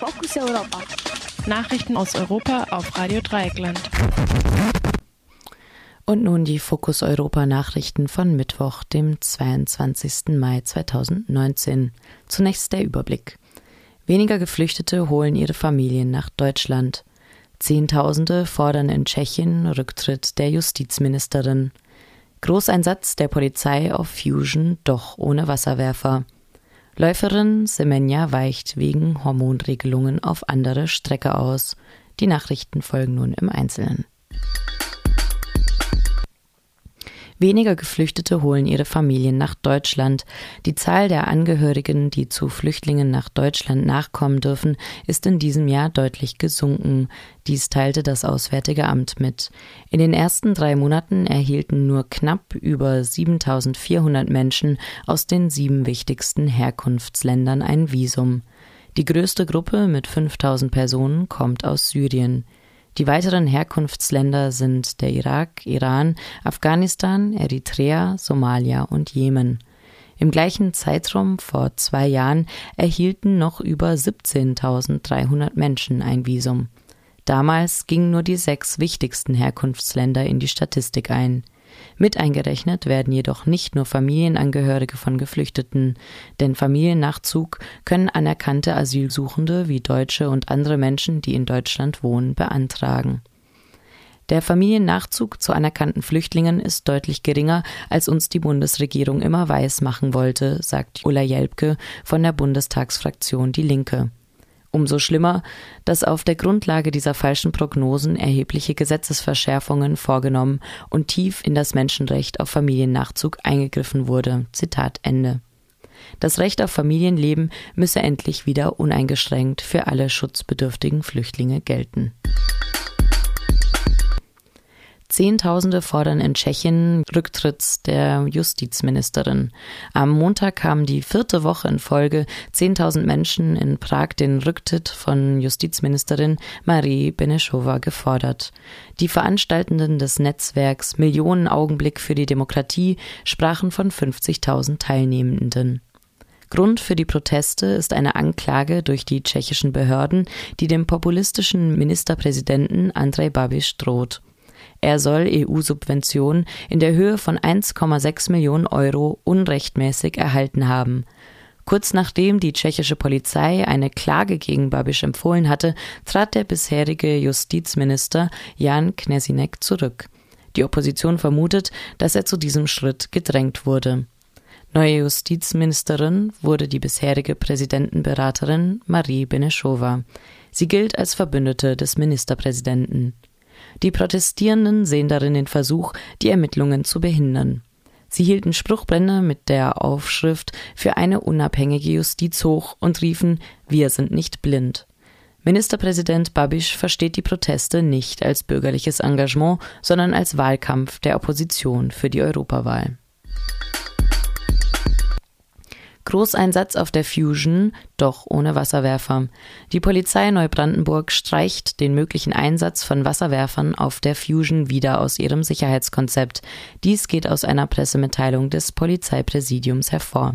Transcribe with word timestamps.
Fokus 0.00 0.34
Europa. 0.34 0.78
Nachrichten 1.46 1.94
aus 1.98 2.14
Europa 2.14 2.64
auf 2.70 2.96
Radio 2.96 3.20
Dreieckland. 3.20 3.78
Und 6.06 6.22
nun 6.22 6.46
die 6.46 6.58
Fokus 6.58 7.02
Europa 7.02 7.44
Nachrichten 7.44 8.08
von 8.08 8.34
Mittwoch, 8.34 8.82
dem 8.82 9.20
22. 9.20 10.38
Mai 10.38 10.62
2019. 10.62 11.92
Zunächst 12.28 12.72
der 12.72 12.82
Überblick. 12.82 13.38
Weniger 14.06 14.38
Geflüchtete 14.38 15.10
holen 15.10 15.36
ihre 15.36 15.52
Familien 15.52 16.10
nach 16.10 16.30
Deutschland. 16.30 17.04
Zehntausende 17.58 18.46
fordern 18.46 18.88
in 18.88 19.04
Tschechien 19.04 19.66
Rücktritt 19.66 20.38
der 20.38 20.48
Justizministerin. 20.48 21.72
Großeinsatz 22.40 23.16
der 23.16 23.28
Polizei 23.28 23.92
auf 23.92 24.08
Fusion, 24.08 24.78
doch 24.84 25.18
ohne 25.18 25.46
Wasserwerfer. 25.46 26.24
Läuferin 27.00 27.66
Semenya 27.66 28.30
weicht 28.30 28.76
wegen 28.76 29.24
Hormonregelungen 29.24 30.22
auf 30.22 30.46
andere 30.50 30.86
Strecke 30.86 31.34
aus. 31.34 31.74
Die 32.20 32.26
Nachrichten 32.26 32.82
folgen 32.82 33.14
nun 33.14 33.32
im 33.32 33.48
Einzelnen. 33.48 34.04
Weniger 37.42 37.74
Geflüchtete 37.74 38.42
holen 38.42 38.66
ihre 38.66 38.84
Familien 38.84 39.38
nach 39.38 39.54
Deutschland. 39.54 40.26
Die 40.66 40.74
Zahl 40.74 41.08
der 41.08 41.26
Angehörigen, 41.26 42.10
die 42.10 42.28
zu 42.28 42.50
Flüchtlingen 42.50 43.10
nach 43.10 43.30
Deutschland 43.30 43.86
nachkommen 43.86 44.40
dürfen, 44.40 44.76
ist 45.06 45.24
in 45.24 45.38
diesem 45.38 45.66
Jahr 45.66 45.88
deutlich 45.88 46.36
gesunken. 46.36 47.08
Dies 47.46 47.70
teilte 47.70 48.02
das 48.02 48.26
Auswärtige 48.26 48.84
Amt 48.84 49.20
mit. 49.20 49.50
In 49.88 50.00
den 50.00 50.12
ersten 50.12 50.52
drei 50.52 50.76
Monaten 50.76 51.26
erhielten 51.26 51.86
nur 51.86 52.10
knapp 52.10 52.54
über 52.54 53.02
7400 53.02 54.28
Menschen 54.28 54.76
aus 55.06 55.26
den 55.26 55.48
sieben 55.48 55.86
wichtigsten 55.86 56.46
Herkunftsländern 56.46 57.62
ein 57.62 57.90
Visum. 57.90 58.42
Die 58.98 59.06
größte 59.06 59.46
Gruppe 59.46 59.86
mit 59.86 60.06
5000 60.06 60.70
Personen 60.70 61.30
kommt 61.30 61.64
aus 61.64 61.88
Syrien. 61.88 62.44
Die 62.98 63.06
weiteren 63.06 63.46
Herkunftsländer 63.46 64.52
sind 64.52 65.00
der 65.00 65.10
Irak, 65.10 65.64
Iran, 65.64 66.16
Afghanistan, 66.44 67.32
Eritrea, 67.32 68.16
Somalia 68.18 68.82
und 68.82 69.10
Jemen. 69.10 69.60
Im 70.18 70.30
gleichen 70.30 70.74
Zeitraum 70.74 71.38
vor 71.38 71.76
zwei 71.76 72.06
Jahren 72.06 72.46
erhielten 72.76 73.38
noch 73.38 73.60
über 73.60 73.92
17.300 73.92 75.52
Menschen 75.54 76.02
ein 76.02 76.26
Visum. 76.26 76.68
Damals 77.24 77.86
gingen 77.86 78.10
nur 78.10 78.22
die 78.22 78.36
sechs 78.36 78.78
wichtigsten 78.78 79.34
Herkunftsländer 79.34 80.24
in 80.24 80.38
die 80.38 80.48
Statistik 80.48 81.10
ein. 81.10 81.44
Mit 81.96 82.16
eingerechnet 82.16 82.86
werden 82.86 83.12
jedoch 83.12 83.46
nicht 83.46 83.74
nur 83.74 83.84
Familienangehörige 83.84 84.96
von 84.96 85.18
Geflüchteten, 85.18 85.98
denn 86.40 86.54
Familiennachzug 86.54 87.58
können 87.84 88.08
anerkannte 88.08 88.74
Asylsuchende 88.74 89.68
wie 89.68 89.80
Deutsche 89.80 90.30
und 90.30 90.50
andere 90.50 90.76
Menschen, 90.76 91.20
die 91.22 91.34
in 91.34 91.46
Deutschland 91.46 92.02
wohnen, 92.02 92.34
beantragen. 92.34 93.22
Der 94.30 94.42
Familiennachzug 94.42 95.42
zu 95.42 95.52
anerkannten 95.52 96.02
Flüchtlingen 96.02 96.60
ist 96.60 96.88
deutlich 96.88 97.24
geringer, 97.24 97.64
als 97.88 98.08
uns 98.08 98.28
die 98.28 98.38
Bundesregierung 98.38 99.22
immer 99.22 99.48
weiß 99.48 99.80
machen 99.80 100.14
wollte, 100.14 100.62
sagt 100.62 101.04
Ulla 101.04 101.20
Jelpke 101.20 101.76
von 102.04 102.22
der 102.22 102.32
Bundestagsfraktion 102.32 103.50
Die 103.50 103.62
Linke. 103.62 104.12
Umso 104.72 105.00
schlimmer, 105.00 105.42
dass 105.84 106.04
auf 106.04 106.22
der 106.22 106.36
Grundlage 106.36 106.92
dieser 106.92 107.14
falschen 107.14 107.50
Prognosen 107.50 108.16
erhebliche 108.16 108.74
Gesetzesverschärfungen 108.74 109.96
vorgenommen 109.96 110.60
und 110.90 111.08
tief 111.08 111.42
in 111.44 111.54
das 111.54 111.74
Menschenrecht 111.74 112.38
auf 112.38 112.50
Familiennachzug 112.50 113.38
eingegriffen 113.42 114.06
wurde. 114.06 114.46
Zitat 114.52 115.00
Ende. 115.02 115.40
Das 116.20 116.38
Recht 116.38 116.62
auf 116.62 116.70
Familienleben 116.70 117.50
müsse 117.74 118.00
endlich 118.00 118.46
wieder 118.46 118.78
uneingeschränkt 118.78 119.60
für 119.60 119.86
alle 119.86 120.08
schutzbedürftigen 120.08 121.02
Flüchtlinge 121.02 121.60
gelten. 121.60 122.12
Zehntausende 125.10 125.82
fordern 125.82 126.20
in 126.20 126.34
Tschechien 126.34 127.02
Rücktritts 127.14 127.82
der 127.82 128.26
Justizministerin. 128.30 129.50
Am 129.92 130.08
Montag 130.08 130.62
haben 130.62 130.86
die 130.86 131.02
vierte 131.02 131.42
Woche 131.42 131.66
in 131.66 131.80
Folge 131.80 132.26
zehntausend 132.52 133.06
Menschen 133.06 133.56
in 133.56 133.78
Prag 133.78 134.10
den 134.18 134.38
Rücktritt 134.38 134.88
von 134.88 135.40
Justizministerin 135.40 136.36
Marie 136.64 137.10
Benešova 137.10 137.78
gefordert. 137.78 138.52
Die 139.00 139.08
Veranstaltenden 139.08 139.98
des 139.98 140.20
Netzwerks 140.20 140.96
Millionen 140.96 141.48
Augenblick 141.48 141.98
für 141.98 142.14
die 142.14 142.26
Demokratie 142.26 142.96
sprachen 143.24 143.72
von 143.72 143.90
50.000 143.90 144.78
Teilnehmenden. 144.78 145.80
Grund 146.50 146.78
für 146.78 146.94
die 146.94 147.04
Proteste 147.04 147.66
ist 147.66 147.92
eine 147.92 148.14
Anklage 148.14 148.84
durch 148.84 149.04
die 149.04 149.24
tschechischen 149.24 149.72
Behörden, 149.72 150.26
die 150.60 150.68
dem 150.68 150.86
populistischen 150.86 151.76
Ministerpräsidenten 151.76 152.92
Andrej 152.92 153.30
Babiš 153.30 153.76
droht. 153.76 154.22
Er 154.80 154.98
soll 154.98 155.28
EU-Subventionen 155.30 156.46
in 156.68 156.80
der 156.80 156.94
Höhe 156.94 157.18
von 157.18 157.38
1,6 157.38 158.32
Millionen 158.32 158.66
Euro 158.66 159.20
unrechtmäßig 159.24 160.16
erhalten 160.16 160.68
haben. 160.68 161.04
Kurz 161.66 161.92
nachdem 161.92 162.40
die 162.40 162.52
tschechische 162.52 162.96
Polizei 162.96 163.66
eine 163.68 163.90
Klage 163.90 164.38
gegen 164.38 164.70
Babiš 164.70 165.02
empfohlen 165.02 165.48
hatte, 165.48 165.74
trat 166.04 166.34
der 166.34 166.44
bisherige 166.44 167.16
Justizminister 167.18 168.30
Jan 168.56 168.96
Knesinek 168.96 169.62
zurück. 169.62 170.08
Die 170.56 170.64
Opposition 170.64 171.18
vermutet, 171.18 171.70
dass 171.98 172.16
er 172.16 172.24
zu 172.24 172.36
diesem 172.36 172.66
Schritt 172.66 173.12
gedrängt 173.12 173.66
wurde. 173.66 174.06
Neue 174.72 174.98
Justizministerin 174.98 176.32
wurde 176.42 176.68
die 176.68 176.80
bisherige 176.80 177.34
Präsidentenberaterin 177.34 178.80
Marie 178.86 179.26
Benešova. 179.26 180.04
Sie 180.52 180.68
gilt 180.68 180.98
als 180.98 181.14
Verbündete 181.14 181.76
des 181.76 181.98
Ministerpräsidenten. 181.98 183.14
Die 183.82 183.90
Protestierenden 183.90 184.84
sehen 184.84 185.08
darin 185.08 185.34
den 185.34 185.46
Versuch, 185.46 185.92
die 186.22 186.30
Ermittlungen 186.30 186.84
zu 186.84 187.00
behindern. 187.00 187.62
Sie 188.08 188.24
hielten 188.24 188.52
Spruchbrenner 188.52 189.22
mit 189.22 189.48
der 189.48 189.84
Aufschrift 189.84 190.52
für 190.74 190.96
eine 190.96 191.20
unabhängige 191.20 191.90
Justiz 191.90 192.44
hoch 192.44 192.76
und 192.80 193.02
riefen 193.02 193.38
Wir 193.68 193.88
sind 193.88 194.10
nicht 194.10 194.42
blind. 194.42 194.86
Ministerpräsident 195.42 196.34
Babiš 196.34 196.76
versteht 196.76 197.16
die 197.16 197.22
Proteste 197.22 197.82
nicht 197.82 198.22
als 198.22 198.42
bürgerliches 198.42 199.00
Engagement, 199.00 199.60
sondern 199.80 200.12
als 200.12 200.36
Wahlkampf 200.36 200.98
der 200.98 201.16
Opposition 201.16 201.92
für 201.92 202.10
die 202.10 202.20
Europawahl. 202.20 202.98
Großeinsatz 206.10 206.74
auf 206.74 206.90
der 206.90 207.04
Fusion, 207.04 207.72
doch 207.96 208.26
ohne 208.28 208.56
Wasserwerfer. 208.56 209.28
Die 209.72 209.78
Polizei 209.78 210.30
Neubrandenburg 210.32 211.12
streicht 211.12 211.78
den 211.78 211.94
möglichen 211.94 212.32
Einsatz 212.32 212.82
von 212.82 213.04
Wasserwerfern 213.04 213.76
auf 213.76 214.00
der 214.00 214.16
Fusion 214.16 214.68
wieder 214.68 215.00
aus 215.00 215.20
ihrem 215.20 215.44
Sicherheitskonzept. 215.44 216.42
Dies 216.82 217.06
geht 217.06 217.28
aus 217.28 217.44
einer 217.44 217.68
Pressemitteilung 217.68 218.50
des 218.50 218.72
Polizeipräsidiums 218.72 219.92
hervor. 219.92 220.34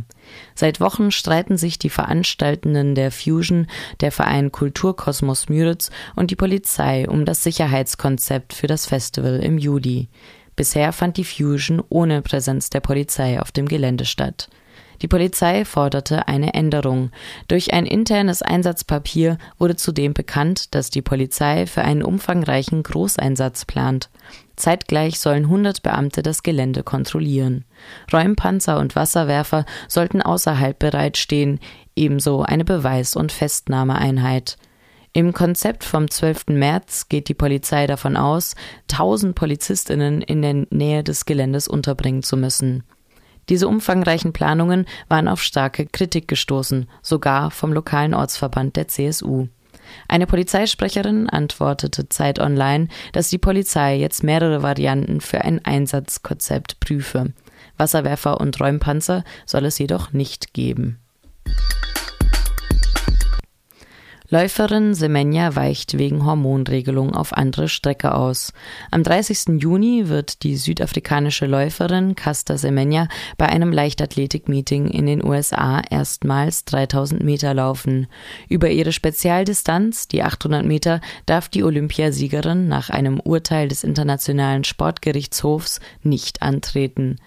Seit 0.55 0.79
Wochen 0.79 1.11
streiten 1.11 1.57
sich 1.57 1.77
die 1.77 1.89
Veranstaltenden 1.89 2.95
der 2.95 3.11
Fusion, 3.11 3.67
der 3.99 4.13
Verein 4.13 4.53
Kulturkosmos 4.53 5.49
Müritz 5.49 5.91
und 6.15 6.31
die 6.31 6.37
Polizei 6.37 7.07
um 7.09 7.25
das 7.25 7.43
Sicherheitskonzept 7.43 8.53
für 8.53 8.67
das 8.67 8.85
Festival 8.85 9.41
im 9.43 9.57
Juli. 9.57 10.07
Bisher 10.55 10.93
fand 10.93 11.17
die 11.17 11.25
Fusion 11.25 11.83
ohne 11.89 12.21
Präsenz 12.21 12.69
der 12.69 12.79
Polizei 12.79 13.41
auf 13.41 13.51
dem 13.51 13.67
Gelände 13.67 14.05
statt. 14.05 14.49
Die 15.01 15.07
Polizei 15.07 15.65
forderte 15.65 16.27
eine 16.27 16.53
Änderung. 16.53 17.11
Durch 17.47 17.73
ein 17.73 17.85
internes 17.85 18.41
Einsatzpapier 18.41 19.37
wurde 19.57 19.75
zudem 19.75 20.13
bekannt, 20.13 20.73
dass 20.75 20.89
die 20.89 21.01
Polizei 21.01 21.65
für 21.67 21.81
einen 21.81 22.03
umfangreichen 22.03 22.83
Großeinsatz 22.83 23.65
plant. 23.65 24.09
Zeitgleich 24.55 25.19
sollen 25.19 25.45
100 25.45 25.83
Beamte 25.83 26.23
das 26.23 26.43
Gelände 26.43 26.83
kontrollieren. 26.83 27.65
Räumpanzer 28.11 28.79
und 28.79 28.95
Wasserwerfer 28.95 29.65
sollten 29.87 30.21
außerhalb 30.21 30.79
bereitstehen, 30.79 31.59
ebenso 31.95 32.43
eine 32.43 32.65
Beweis- 32.65 33.15
und 33.15 33.31
Festnahmeeinheit. 33.31 34.57
Im 35.13 35.33
Konzept 35.33 35.85
vom 35.85 36.11
12. 36.11 36.47
März 36.49 37.07
geht 37.07 37.29
die 37.29 37.33
Polizei 37.33 37.87
davon 37.87 38.17
aus, 38.17 38.55
1000 38.91 39.33
Polizistinnen 39.33 40.21
in 40.21 40.41
der 40.41 40.65
Nähe 40.71 41.03
des 41.03 41.25
Geländes 41.25 41.69
unterbringen 41.69 42.21
zu 42.21 42.35
müssen. 42.35 42.83
Diese 43.49 43.67
umfangreichen 43.67 44.33
Planungen 44.33 44.85
waren 45.07 45.27
auf 45.27 45.41
starke 45.41 45.85
Kritik 45.85 46.27
gestoßen, 46.27 46.89
sogar 47.01 47.51
vom 47.51 47.73
lokalen 47.73 48.13
Ortsverband 48.13 48.75
der 48.75 48.87
CSU. 48.87 49.47
Eine 50.07 50.27
Polizeisprecherin 50.27 51.29
antwortete 51.29 52.09
Zeit 52.09 52.39
Online, 52.39 52.87
dass 53.11 53.29
die 53.29 53.37
Polizei 53.37 53.97
jetzt 53.97 54.23
mehrere 54.23 54.63
Varianten 54.63 55.21
für 55.21 55.41
ein 55.41 55.63
Einsatzkonzept 55.63 56.79
prüfe. 56.79 57.33
Wasserwerfer 57.77 58.39
und 58.39 58.59
Räumpanzer 58.59 59.23
soll 59.45 59.65
es 59.65 59.77
jedoch 59.77 60.13
nicht 60.13 60.53
geben. 60.53 60.99
Läuferin 64.27 64.95
Semenya 64.95 65.55
weicht 65.55 65.99
wegen 65.99 66.25
Hormonregelung 66.25 67.13
auf 67.13 67.31
andere 67.31 67.67
Strecke 67.67 68.15
aus. 68.15 68.53
Am 68.89 69.03
30. 69.03 69.61
Juni 69.61 70.09
wird 70.09 70.41
die 70.41 70.57
südafrikanische 70.57 71.45
Läuferin 71.45 72.15
Casta 72.15 72.57
Semenya 72.57 73.07
bei 73.37 73.45
einem 73.45 73.71
Leichtathletik-Meeting 73.71 74.87
in 74.87 75.05
den 75.05 75.23
USA 75.23 75.79
erstmals 75.87 76.65
3000 76.65 77.23
Meter 77.23 77.53
laufen. 77.53 78.07
Über 78.49 78.71
ihre 78.71 78.93
Spezialdistanz, 78.93 80.07
die 80.07 80.23
800 80.23 80.65
Meter, 80.65 81.01
darf 81.27 81.47
die 81.47 81.63
Olympiasiegerin 81.63 82.67
nach 82.67 82.89
einem 82.89 83.19
Urteil 83.19 83.67
des 83.67 83.83
Internationalen 83.83 84.63
Sportgerichtshofs 84.63 85.81
nicht 86.01 86.41
antreten. 86.41 87.17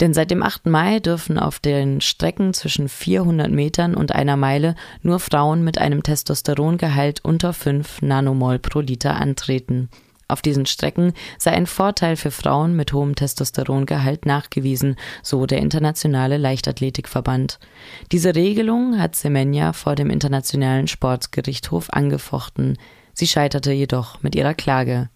Denn 0.00 0.12
seit 0.12 0.30
dem 0.30 0.42
8. 0.42 0.66
Mai 0.66 1.00
dürfen 1.00 1.38
auf 1.38 1.58
den 1.58 2.00
Strecken 2.00 2.52
zwischen 2.52 2.88
400 2.88 3.50
Metern 3.50 3.94
und 3.94 4.12
einer 4.12 4.36
Meile 4.36 4.74
nur 5.02 5.20
Frauen 5.20 5.64
mit 5.64 5.78
einem 5.78 6.02
Testosterongehalt 6.02 7.24
unter 7.24 7.52
5 7.52 8.02
Nanomol 8.02 8.58
pro 8.58 8.80
Liter 8.80 9.16
antreten. 9.16 9.88
Auf 10.28 10.42
diesen 10.42 10.66
Strecken 10.66 11.12
sei 11.38 11.52
ein 11.52 11.66
Vorteil 11.66 12.16
für 12.16 12.32
Frauen 12.32 12.74
mit 12.74 12.92
hohem 12.92 13.14
Testosterongehalt 13.14 14.26
nachgewiesen, 14.26 14.96
so 15.22 15.46
der 15.46 15.58
Internationale 15.58 16.36
Leichtathletikverband. 16.36 17.60
Diese 18.10 18.34
Regelung 18.34 18.98
hat 18.98 19.14
Semenya 19.14 19.72
vor 19.72 19.94
dem 19.94 20.10
Internationalen 20.10 20.88
Sportgerichtshof 20.88 21.90
angefochten. 21.90 22.76
Sie 23.14 23.28
scheiterte 23.28 23.72
jedoch 23.72 24.20
mit 24.22 24.34
ihrer 24.34 24.54
Klage. 24.54 25.10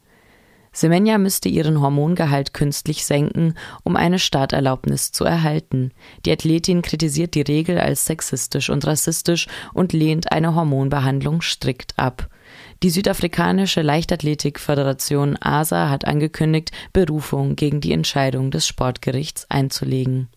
Semenya 0.72 1.18
müsste 1.18 1.48
ihren 1.48 1.80
Hormongehalt 1.80 2.54
künstlich 2.54 3.04
senken, 3.04 3.54
um 3.82 3.96
eine 3.96 4.18
Starterlaubnis 4.18 5.10
zu 5.10 5.24
erhalten. 5.24 5.90
Die 6.24 6.32
Athletin 6.32 6.82
kritisiert 6.82 7.34
die 7.34 7.42
Regel 7.42 7.78
als 7.78 8.06
sexistisch 8.06 8.70
und 8.70 8.86
rassistisch 8.86 9.48
und 9.74 9.92
lehnt 9.92 10.30
eine 10.30 10.54
Hormonbehandlung 10.54 11.42
strikt 11.42 11.98
ab. 11.98 12.28
Die 12.82 12.90
südafrikanische 12.90 13.82
Leichtathletikföderation 13.82 15.36
ASA 15.40 15.90
hat 15.90 16.06
angekündigt, 16.06 16.70
Berufung 16.92 17.56
gegen 17.56 17.80
die 17.80 17.92
Entscheidung 17.92 18.50
des 18.50 18.66
Sportgerichts 18.66 19.46
einzulegen 19.50 20.28